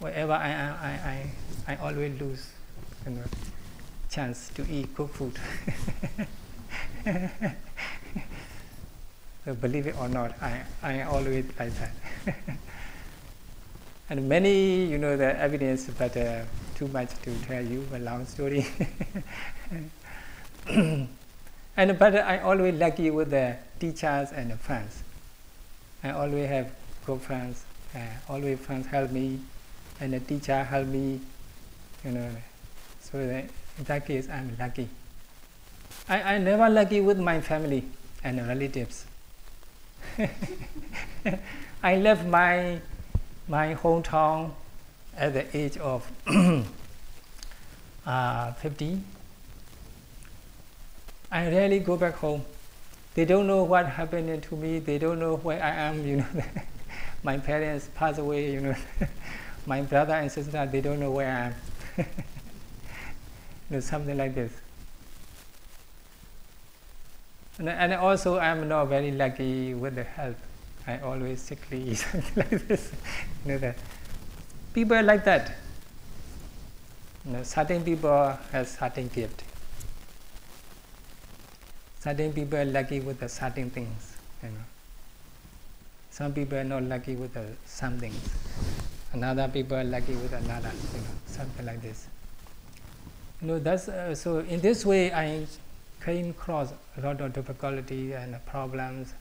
[0.00, 2.50] Wherever I am, I, I, I always lose,
[3.06, 3.24] you know
[4.12, 5.38] chance to eat good food.
[9.44, 11.94] so believe it or not, I, I always like that.
[14.10, 16.42] and many, you know, the evidence, but uh,
[16.74, 18.66] too much to tell you, a long story.
[21.76, 25.02] and but I always lucky with the teachers and friends.
[26.04, 26.70] I always have
[27.06, 27.64] good friends.
[27.94, 27.98] Uh,
[28.28, 29.40] always friends help me,
[30.00, 31.20] and the teacher help me.
[32.04, 32.30] You know,
[33.00, 33.44] so that
[33.78, 34.88] in that case, I'm lucky.
[36.08, 37.84] I, I never lucky with my family
[38.22, 39.06] and relatives.
[41.82, 42.78] I left my
[43.48, 44.52] my hometown
[45.16, 46.06] at the age of
[48.06, 49.00] uh, 50.
[51.32, 52.44] I rarely go back home.
[53.14, 54.78] They don't know what happened to me.
[54.80, 56.06] They don't know where I am.
[56.06, 56.26] You know,
[57.22, 58.52] my parents passed away.
[58.52, 58.76] You know,
[59.66, 60.68] my brother and sister.
[60.70, 61.54] They don't know where I am
[63.72, 64.52] you know, something like this.
[67.58, 70.36] And, and also, I'm not very lucky with the health.
[70.86, 72.92] I always sickly, something like this.
[73.46, 73.76] You know that
[74.74, 75.54] people like that.
[77.24, 79.44] You know, certain people have certain gift.
[82.02, 84.16] Certain people are lucky with the certain things.
[84.42, 84.64] You know.
[86.10, 88.18] Some people are not lucky with the some things.
[89.12, 90.72] Another people are lucky with another.
[90.94, 92.08] You know, something like this.
[93.40, 95.46] You know, that's, uh, so in this way, I
[96.04, 99.14] came across a lot of difficulty and problems,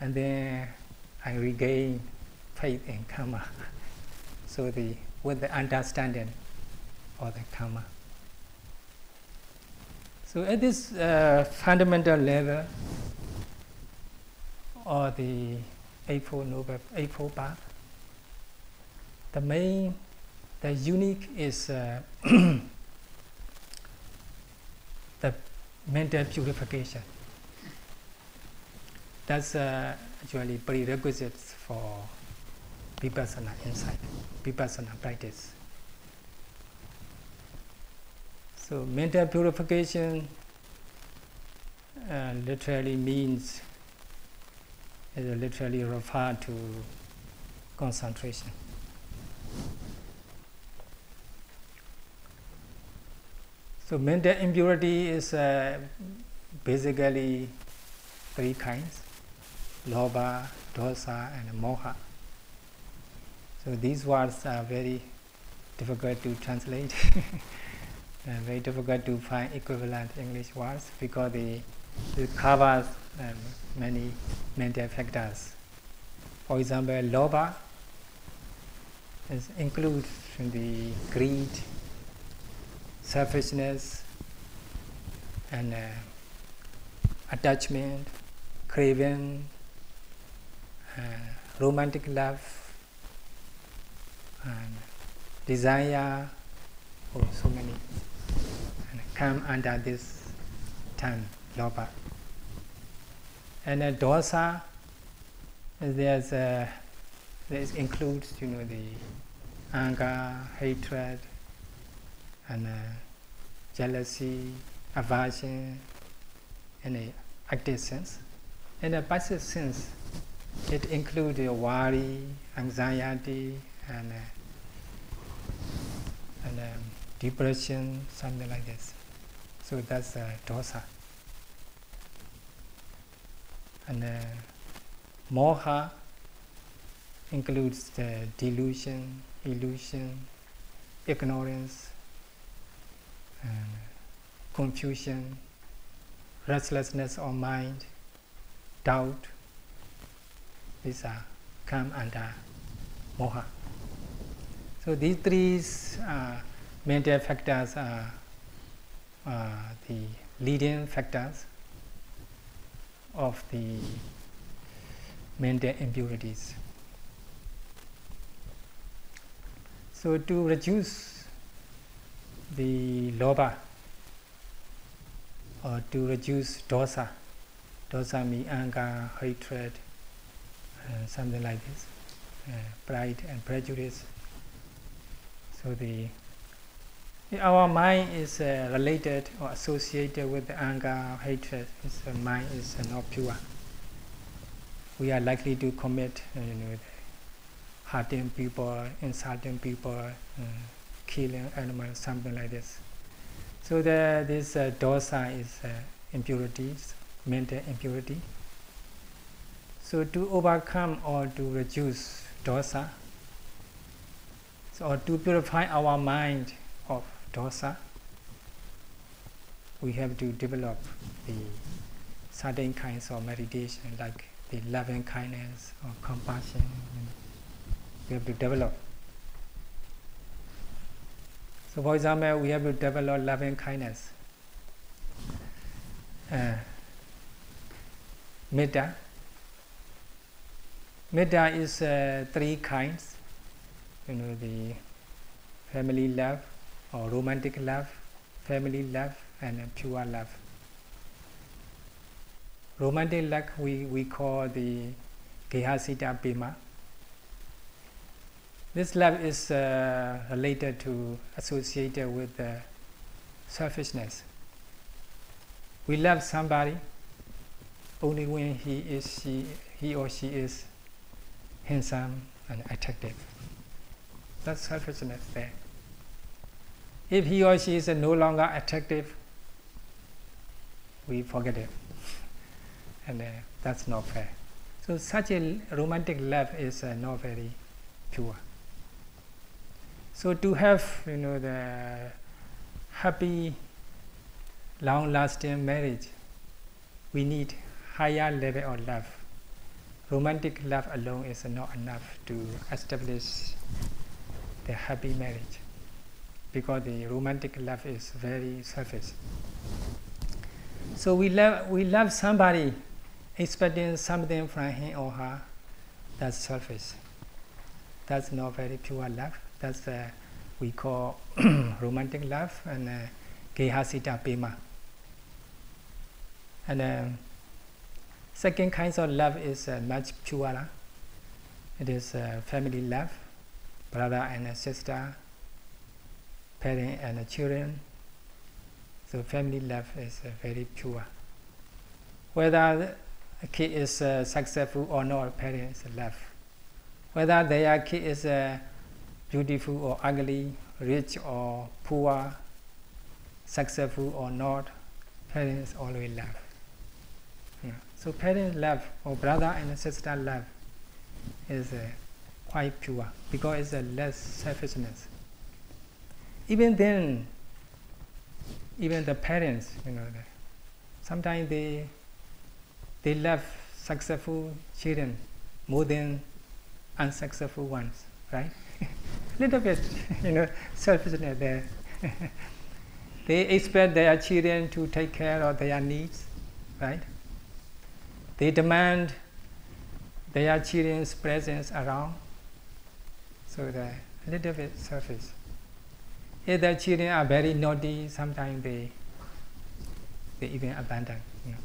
[0.00, 0.68] and then
[1.22, 2.00] I regained
[2.54, 3.44] faith in karma.
[4.46, 6.28] so the with the understanding
[7.20, 7.84] of the karma.
[10.26, 12.64] So at this uh, fundamental level,
[14.84, 15.56] or the
[16.08, 17.60] Eightfold Noble Eightfold Path,
[19.32, 19.94] the main,
[20.60, 22.60] the unique is uh, the
[25.86, 27.02] mental purification.
[29.26, 32.02] That's uh, actually prerequisites for
[33.00, 33.98] vipassana insight,
[34.44, 35.55] vipassana practice.
[38.68, 40.26] So mental purification
[42.10, 43.60] uh, literally means,
[45.14, 46.52] it literally refer to
[47.76, 48.50] concentration.
[53.88, 55.78] So mental impurity is uh,
[56.64, 57.48] basically
[58.34, 59.00] three kinds,
[59.88, 61.94] lobha, dosa and moha.
[63.64, 65.00] So these words are very
[65.78, 66.92] difficult to translate,
[68.26, 71.62] uh, very difficult to find equivalent English words because they
[72.36, 72.86] covers
[73.20, 73.36] um,
[73.76, 74.12] many
[74.56, 75.52] mental factors.
[76.46, 77.54] For example, lobha
[79.30, 80.08] is includes
[80.38, 81.48] the greed,
[83.02, 84.02] selfishness,
[85.50, 85.78] and uh,
[87.32, 88.06] attachment,
[88.68, 89.44] craving,
[90.96, 91.00] uh,
[91.58, 92.72] romantic love,
[94.44, 94.74] and
[95.46, 96.28] desire,
[97.14, 97.72] or oh, so many,
[99.16, 100.28] come under this
[100.96, 101.24] term,
[101.56, 101.88] lobha.
[103.64, 104.60] And uh, dosa,
[105.80, 106.66] there's uh,
[107.48, 108.82] this includes, you know, the
[109.72, 111.18] anger, hatred,
[112.48, 112.70] and uh,
[113.74, 114.52] jealousy,
[114.94, 115.80] aversion,
[116.84, 117.12] and a
[117.50, 118.18] active sense.
[118.82, 119.90] In a passive sense,
[120.70, 122.20] it includes worry,
[122.58, 123.54] anxiety,
[123.88, 124.16] and, uh,
[126.48, 126.82] and um,
[127.18, 128.92] depression, something like this.
[129.68, 130.80] So that's uh, dosa.
[133.88, 134.08] And uh,
[135.32, 135.90] moha
[137.32, 140.20] includes the delusion, illusion,
[141.04, 141.90] ignorance,
[144.54, 145.36] confusion,
[146.46, 147.84] restlessness of mind,
[148.84, 149.26] doubt.
[150.84, 151.24] These are
[151.66, 152.32] come under
[153.18, 153.42] moha.
[154.84, 155.60] So these three
[156.08, 156.36] uh,
[156.84, 158.25] mental factors are uh,
[159.26, 160.06] the
[160.40, 161.44] leading factors
[163.14, 163.78] of the
[165.38, 166.54] mental impurities.
[169.92, 171.24] So to reduce
[172.54, 173.54] the lobha
[175.64, 177.08] or to reduce dosa,
[177.90, 179.72] dosa means anger, hatred,
[180.86, 181.86] uh, something like this,
[182.48, 182.52] uh,
[182.86, 184.04] pride and prejudice.
[185.62, 186.06] So the
[187.34, 191.66] our mind is uh, related or associated with anger, hatred.
[191.84, 193.36] Its uh, mind is uh, not pure.
[195.00, 196.78] We are likely to commit, uh, you know,
[197.86, 200.42] hurting people, insulting people, uh,
[201.08, 202.78] killing animals, something like this.
[203.64, 205.60] So the, this uh, dosa is
[206.12, 206.94] impurities,
[207.26, 208.20] mental impurity.
[209.82, 212.88] So to overcome or to reduce dosa,
[214.72, 216.52] so or to purify our mind
[216.88, 217.76] of dosa,
[219.80, 220.78] we have to develop
[221.26, 221.34] the
[222.30, 226.62] certain kinds of meditation like the loving kindness or compassion
[228.08, 228.72] we have to develop.
[231.74, 234.10] So for example, we have to develop loving kindness.
[236.30, 236.54] Uh,
[238.50, 238.94] metta.
[241.12, 243.14] Metta is uh, three kinds.
[244.08, 244.74] You know, the
[245.72, 246.40] family love
[246.92, 247.88] or romantic love,
[248.44, 250.28] family love and pure love.
[252.78, 254.88] Romantic love we, we call the
[255.50, 256.54] Gehasita Pema
[258.76, 262.56] this love is uh, related to, associated with uh,
[263.48, 264.22] selfishness.
[265.86, 266.76] We love somebody
[268.02, 269.46] only when he is she
[269.80, 270.66] he or she is
[271.64, 272.20] handsome
[272.50, 273.14] and attractive.
[274.44, 275.52] That's selfishness there.
[277.10, 279.14] If he or she is no longer attractive,
[281.08, 281.68] we forget him.
[283.06, 283.24] and uh,
[283.62, 284.28] that's not fair.
[284.86, 287.50] So such a romantic love is uh, not very
[288.12, 288.36] pure.
[290.14, 292.10] So to have you know the
[292.92, 293.54] happy,
[294.80, 296.08] long-lasting marriage,
[297.12, 297.54] we need
[297.94, 299.06] higher level of love.
[300.10, 303.52] Romantic love alone is not enough to establish
[304.66, 305.58] the happy marriage,
[306.56, 309.12] because the romantic love is very surface.
[310.94, 312.72] So we love we love somebody,
[313.36, 315.42] expecting something from him or her.
[316.18, 316.94] That's selfish.
[318.06, 319.34] That's not very pure love.
[319.60, 320.08] That's uh,
[320.58, 321.20] we call
[321.82, 322.92] romantic love and uh,
[323.54, 324.56] Gehasita Pema.
[326.66, 327.04] And uh,
[328.32, 330.70] second kind of love is uh, much purer.
[331.78, 333.12] It is uh, family love,
[333.90, 335.14] brother and sister,
[336.60, 337.80] parent and children.
[339.10, 341.04] So family love is uh, very pure.
[342.34, 342.96] Whether
[343.42, 346.16] a kid is uh, successful or not, parents love.
[347.12, 348.58] Whether their kid is uh,
[349.30, 352.34] beautiful or ugly, rich or poor,
[353.46, 354.68] successful or not,
[355.32, 356.36] parents always love.
[357.64, 357.70] Yeah.
[357.96, 360.44] So parents love or brother and sister love
[361.48, 361.78] is uh,
[362.48, 365.08] quite pure because it's a less selfishness.
[366.48, 367.26] Even then,
[368.78, 370.06] even the parents, you know,
[371.02, 371.86] sometimes they
[373.02, 373.42] they love
[373.76, 375.16] successful children
[375.68, 376.20] more than
[376.98, 378.50] unsuccessful ones, right?
[378.80, 378.86] A
[379.38, 379.80] little bit,
[380.24, 381.64] you know, selfishness there.
[383.26, 386.24] they expect their children to take care of their needs,
[386.80, 387.00] right?
[388.38, 389.14] They demand
[390.32, 392.14] their children's presence around,
[393.48, 395.22] so they're a little bit selfish.
[396.46, 398.90] If the children are very naughty, sometimes they
[400.38, 401.20] they even abandon.
[401.44, 401.58] You know.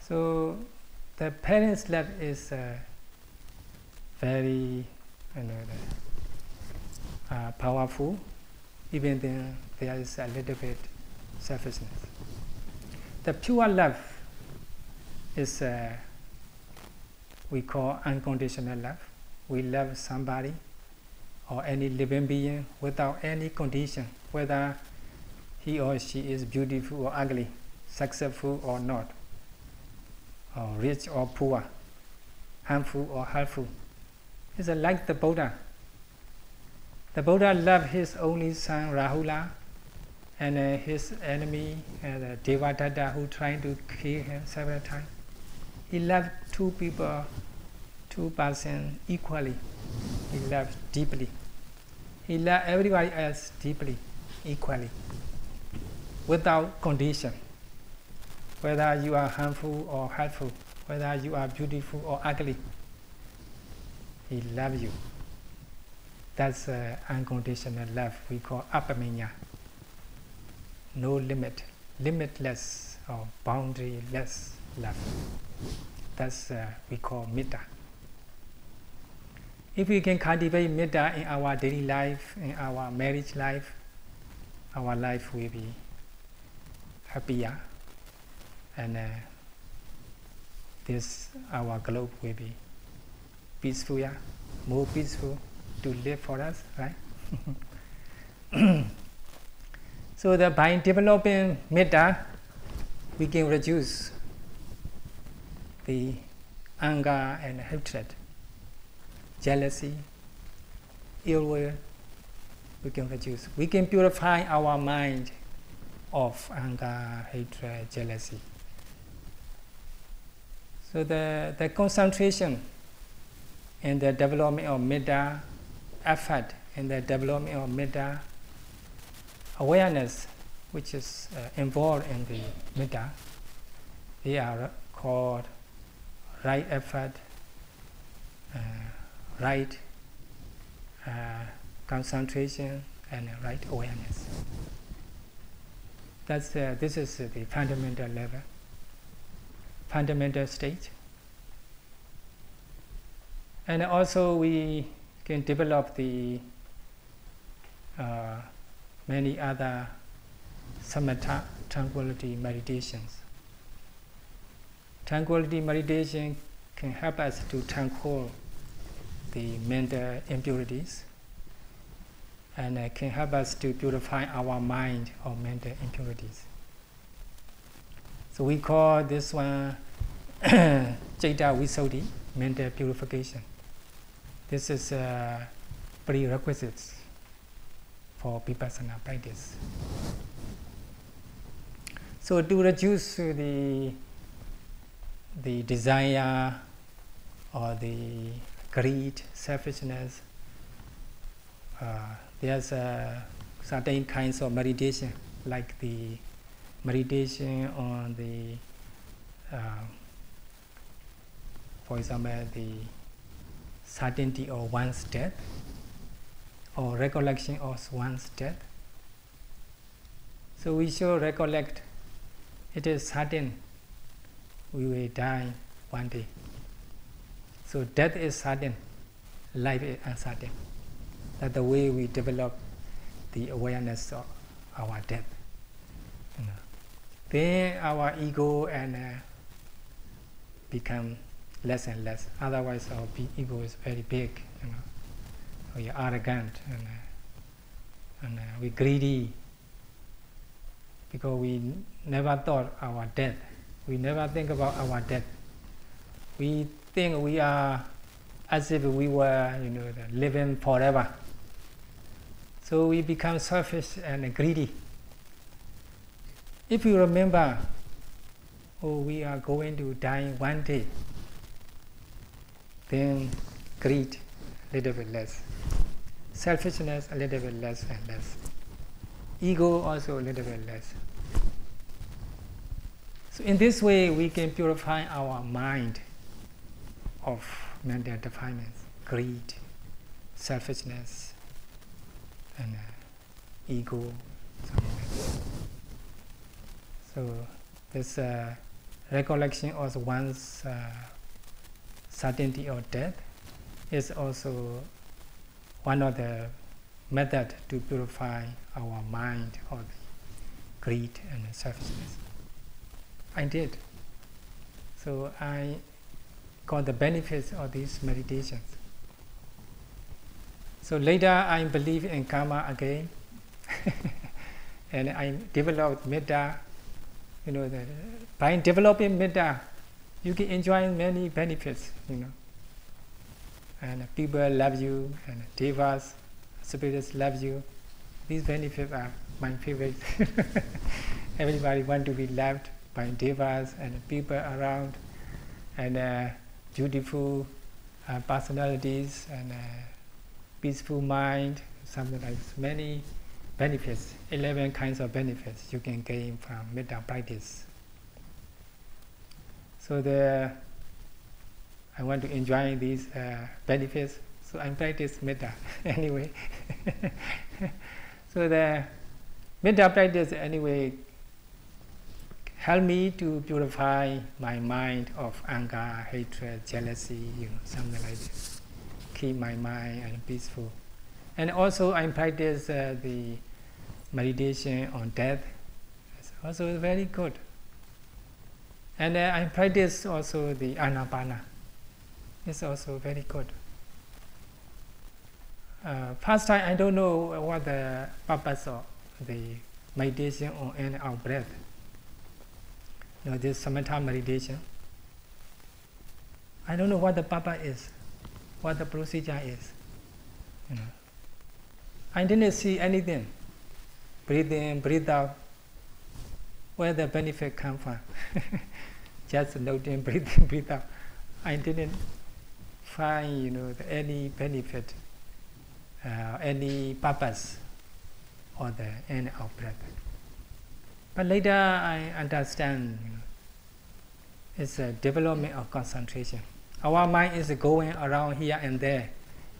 [0.00, 0.56] So
[1.16, 2.76] the parents' love is uh,
[4.20, 4.84] very
[5.36, 5.54] you know,
[7.30, 8.18] uh, powerful,
[8.92, 10.78] even then there is a little bit
[11.40, 11.90] selfishness.
[13.24, 13.98] The pure love
[15.34, 15.92] is uh,
[17.50, 18.98] we call unconditional love.
[19.48, 20.54] We love somebody
[21.52, 24.74] or any living being without any condition, whether
[25.60, 27.46] he or she is beautiful or ugly,
[27.88, 29.10] successful or not,
[30.56, 31.62] or rich or poor,
[32.64, 33.68] harmful or helpful.
[34.56, 35.52] It's like the Buddha.
[37.14, 39.48] The Buddha loved his only son Rahula
[40.40, 45.06] and uh, his enemy uh, Devadatta who tried to kill him several times.
[45.90, 47.26] He loved two people,
[48.08, 49.54] two persons equally.
[50.32, 51.28] He loved deeply.
[52.32, 53.94] He loved everybody else deeply,
[54.46, 54.88] equally,
[56.26, 57.30] without condition.
[58.62, 60.50] Whether you are harmful or helpful,
[60.86, 62.56] whether you are beautiful or ugly,
[64.30, 64.90] he loves you.
[66.34, 69.28] That's uh, unconditional love we call appamañña.
[70.94, 71.64] No limit,
[72.00, 74.96] limitless or boundaryless love.
[76.16, 77.60] That's uh, we call metta.
[79.74, 83.72] If we can cultivate metta in our daily life, in our marriage life,
[84.76, 85.72] our life will be
[87.06, 87.58] happier,
[88.76, 89.06] and uh,
[90.84, 92.52] this our globe will be
[93.60, 94.12] peaceful, yeah?
[94.66, 95.38] more peaceful
[95.82, 96.94] to live for us, right?
[100.16, 102.18] so that by developing metta,
[103.18, 104.10] we can reduce
[105.86, 106.14] the
[106.80, 108.06] anger and hatred,
[109.42, 109.92] jealousy,
[111.26, 111.72] ill will,
[112.84, 113.48] we can reduce.
[113.56, 115.30] We can purify our mind
[116.12, 118.38] of anger, hatred, jealousy.
[120.92, 122.60] So the, the concentration
[123.82, 125.40] in the development of metta
[126.04, 128.20] effort in the development of metta
[129.58, 130.26] awareness
[130.72, 132.40] which is uh, involved in the
[132.78, 133.10] metta
[134.24, 135.44] they are called
[136.44, 137.12] right effort
[139.42, 139.78] right
[141.06, 141.44] uh,
[141.86, 144.26] concentration and right awareness
[146.26, 148.40] that's uh, this is the fundamental level
[149.88, 150.90] fundamental stage
[153.68, 154.86] and also we
[155.24, 156.38] can develop the
[157.98, 158.36] uh,
[159.06, 159.86] many other
[160.82, 163.18] samatha tranquility meditations.
[165.06, 166.36] Tranquility meditation
[166.76, 168.30] can help us to tranquil
[169.32, 171.04] the mental impurities
[172.56, 176.44] and uh, can help us to purify our mind of mental impurities.
[178.32, 179.76] So we call this one
[180.42, 182.02] Citta Visuddhi,
[182.36, 183.42] mental purification.
[184.48, 185.48] This is a
[186.04, 186.94] prerequisites
[188.18, 189.56] for vipassana practice.
[192.20, 193.92] So to reduce the
[195.42, 196.54] the desire
[197.54, 198.28] or the
[198.72, 200.22] greed, selfishness,
[201.80, 202.72] uh, there's
[203.62, 205.12] certain kinds of meditation,
[205.46, 206.16] like the
[206.84, 208.56] meditation on the,
[209.54, 209.84] uh,
[211.84, 212.72] for example, the
[213.84, 215.34] certainty of one's death
[216.76, 218.56] or recollection of one's death.
[220.56, 221.82] So we should recollect
[222.74, 223.52] it is certain
[224.72, 225.52] we will die
[225.90, 226.24] one day.
[227.72, 228.76] So death is certain,
[229.54, 230.50] life is uncertain.
[231.40, 232.52] That's the way we develop
[233.32, 234.26] the awareness of
[234.76, 235.24] our death.
[237.30, 239.16] Then our ego and uh,
[240.68, 241.16] become
[241.64, 242.28] less and less.
[242.42, 243.08] Otherwise, our
[243.38, 244.28] ego is very big.
[244.62, 244.82] You know.
[245.74, 249.32] We are arrogant and, uh, and uh, we greedy
[251.10, 251.72] because we
[252.04, 253.36] never thought our death.
[253.88, 255.24] We never think about our death.
[256.38, 257.84] We think we are
[258.50, 261.08] as if we were, you know, living forever.
[262.64, 264.70] So we become selfish and greedy.
[266.68, 267.58] If you remember,
[268.82, 270.84] oh, we are going to die one day,
[272.88, 273.30] then
[273.80, 274.16] greed
[274.70, 275.42] a little bit less,
[276.32, 278.36] selfishness a little bit less and less,
[279.40, 280.94] ego also a little bit less.
[283.30, 286.00] So in this way, we can purify our mind
[287.24, 287.44] of
[287.84, 289.54] mental defilements, greed,
[290.34, 291.34] selfishness,
[292.58, 292.78] and uh,
[293.68, 294.12] ego,
[294.64, 295.42] something.
[297.14, 297.46] So
[297.92, 298.54] this uh,
[299.10, 300.90] recollection of one's uh,
[302.10, 303.14] certainty of death
[303.90, 304.80] is also
[305.84, 306.46] one of the
[307.10, 308.46] methods to purify
[308.76, 309.84] our mind of
[310.80, 312.16] greed and selfishness.
[313.36, 313.76] I did.
[314.96, 315.76] So I
[316.66, 318.62] got the benefits of these meditations.
[320.82, 323.08] So later I believe in karma again,
[324.92, 326.56] and I developed metta.
[327.46, 327.70] You know,
[328.38, 329.60] by developing metta,
[330.22, 331.90] you can enjoy many benefits.
[332.08, 332.32] You know,
[333.80, 336.14] and people love you, and devas,
[336.62, 337.62] spirits love you.
[338.28, 339.94] These benefits are my favorite.
[341.38, 344.94] Everybody want to be loved by devas and people around,
[345.78, 345.96] and.
[345.96, 346.28] Uh,
[346.74, 347.46] beautiful
[348.08, 349.52] uh, personalities and
[350.60, 353.02] peaceful mind, something like many
[353.58, 357.64] benefits, 11 kinds of benefits you can gain from metta practice.
[359.78, 360.50] So the,
[361.98, 365.52] I want to enjoy these uh, benefits, so I practice metta
[365.84, 366.30] anyway.
[368.32, 368.84] so the
[369.62, 370.92] metta practice anyway
[372.62, 378.60] help me to purify my mind of anger, hatred, jealousy, you know, something like this.
[379.14, 380.70] Keep my mind and peaceful.
[381.36, 383.34] And also I practice uh, the
[384.12, 385.42] meditation on death.
[386.20, 387.32] It's also very good.
[388.96, 391.40] And uh, I practice also the anapana.
[392.46, 393.46] It's also very good.
[395.84, 398.84] Uh, first time I don't know what the purpose of
[399.26, 399.56] the
[399.96, 401.48] meditation on and out breath
[403.24, 404.58] you know, this samatha meditation.
[406.66, 407.90] I don't know what the papa is,
[408.60, 409.72] what the procedure is.
[410.70, 410.82] You know.
[412.14, 413.26] I didn't see anything.
[414.26, 415.36] Breathe in, breathe out.
[416.76, 417.98] Where the benefit come from?
[419.28, 420.84] Just noting, breathe in, breathe out.
[421.44, 421.92] I didn't
[422.84, 424.94] find, you know, any benefit,
[426.04, 427.56] uh, any purpose,
[428.58, 429.91] or the end of breath.
[431.14, 432.98] But later I understand
[434.56, 436.40] it's a development of concentration.
[436.82, 439.10] Our mind is going around here and there,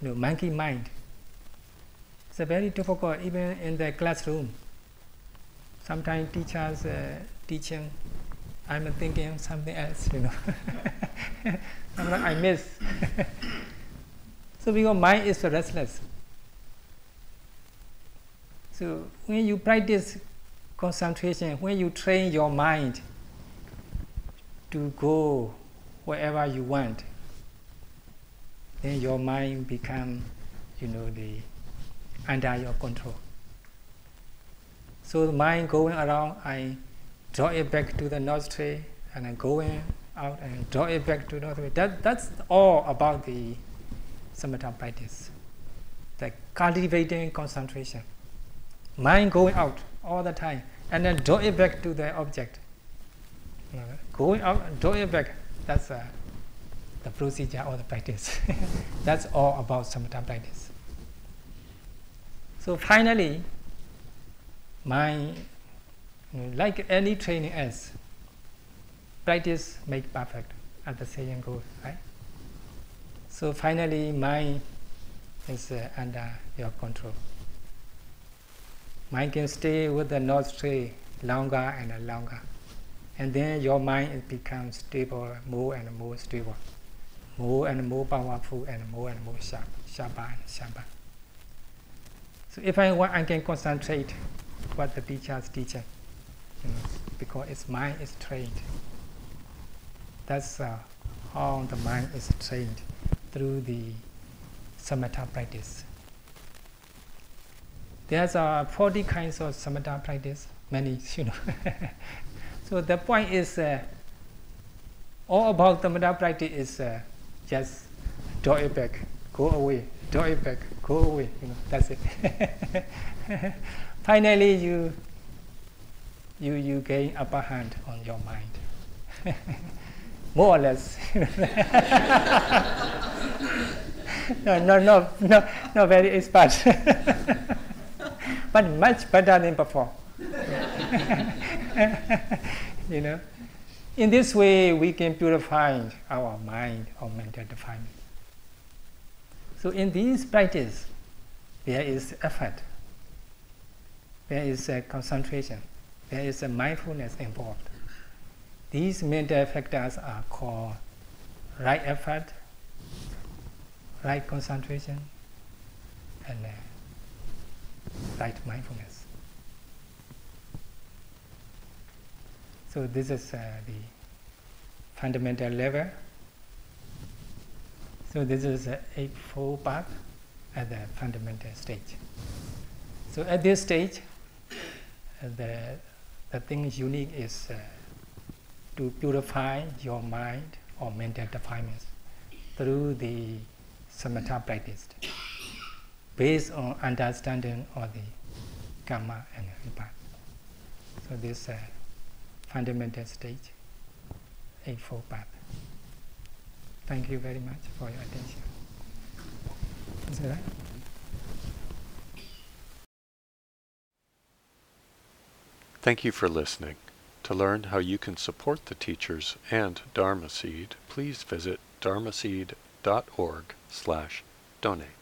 [0.00, 0.88] you know, monkey mind.
[2.30, 4.50] It's very difficult even in the classroom.
[5.84, 7.90] Sometimes teachers uh, teaching,
[8.68, 10.30] I'm thinking something else, you know.
[11.96, 12.78] Sometimes I miss.
[14.60, 16.00] so because mind is restless.
[18.72, 20.16] So when you practice
[20.82, 23.00] concentration, when you train your mind
[24.72, 25.54] to go
[26.04, 27.04] wherever you want,
[28.82, 30.20] then your mind become,
[30.80, 31.36] you know, the
[32.26, 33.14] under your control.
[35.04, 36.76] So the mind going around, I
[37.32, 38.80] draw it back to the nostril,
[39.14, 39.84] and then going
[40.16, 41.70] out and draw it back to nostril.
[41.74, 43.54] That, that's all about the
[44.36, 45.30] samatha practice,
[46.18, 48.02] the cultivating concentration.
[48.96, 50.62] Mind going out all the time
[50.92, 52.58] and then draw it back to the object.
[54.12, 55.30] Going out, draw it back.
[55.66, 56.04] That's uh,
[57.02, 58.38] the procedure or the practice.
[59.04, 60.68] That's all about samatha practice.
[62.60, 63.40] So finally,
[64.84, 65.32] my
[66.54, 67.92] like any training else,
[69.24, 70.52] practice make perfect,
[70.84, 71.96] as the saying goes, right?
[73.30, 74.60] So finally, mind
[75.48, 77.14] is uh, under your control.
[79.12, 80.90] Mind can stay with the nostril
[81.22, 82.40] longer and longer.
[83.18, 86.56] And then your mind becomes stable, more and more stable.
[87.38, 90.84] more and more powerful and more and more sharp, sharper and sharper.
[92.50, 94.14] So if I want, I can concentrate
[94.76, 95.82] what the teacher is teaching,
[96.64, 96.76] you know,
[97.18, 98.52] because its mind is trained.
[100.26, 100.78] That's uh,
[101.32, 102.80] how the mind is trained
[103.32, 103.92] through the
[104.78, 105.84] samatha practice.
[108.12, 111.32] There's uh, 40 kinds of samatha practice, many, you know.
[112.68, 113.78] so the point is, uh,
[115.26, 117.00] all about samatha practice is uh,
[117.48, 117.84] just
[118.42, 119.00] draw it back,
[119.32, 121.30] go away, draw it back, go away.
[121.40, 121.98] You know, that's it.
[124.02, 124.92] Finally, you
[126.38, 128.50] you you gain upper hand on your mind,
[130.34, 130.98] more or less.
[134.44, 136.52] no, no, no, no, not very expert,
[138.52, 139.90] but much better than before.
[142.90, 143.18] you know,
[143.96, 147.88] in this way we can purify our mind or mental defilement.
[149.60, 150.86] So in this practice,
[151.64, 152.54] there is effort,
[154.28, 155.62] there is a concentration,
[156.10, 157.68] there is a mindfulness involved.
[158.70, 160.74] These mental factors are called
[161.60, 162.26] right effort,
[164.02, 164.98] right concentration,
[166.26, 166.48] and uh,
[168.18, 169.04] right mindfulness.
[172.72, 173.80] So this is uh, the
[174.96, 175.86] fundamental level.
[178.12, 179.90] So this is the eightfold path
[180.56, 181.96] at the fundamental stage.
[183.10, 184.00] So at this stage,
[184.50, 185.76] uh, the
[186.30, 187.58] the thing unique is uh,
[188.76, 191.86] to purify your mind or mental defilements
[192.56, 193.36] through the
[193.94, 194.88] samatha practice
[196.16, 198.00] based on understanding of the
[198.86, 199.88] karma and vipassana.
[201.08, 201.56] So this uh,
[202.48, 203.52] fundamental stage,
[204.66, 205.26] eightfold path.
[206.86, 208.42] Thank you very much for your attention.
[210.10, 210.38] Is that right?
[215.80, 216.76] Thank you for listening.
[217.24, 223.54] To learn how you can support the teachers and Dharma Seed, please visit dharma dharmaseed.org
[223.68, 224.22] slash
[224.60, 225.01] donate.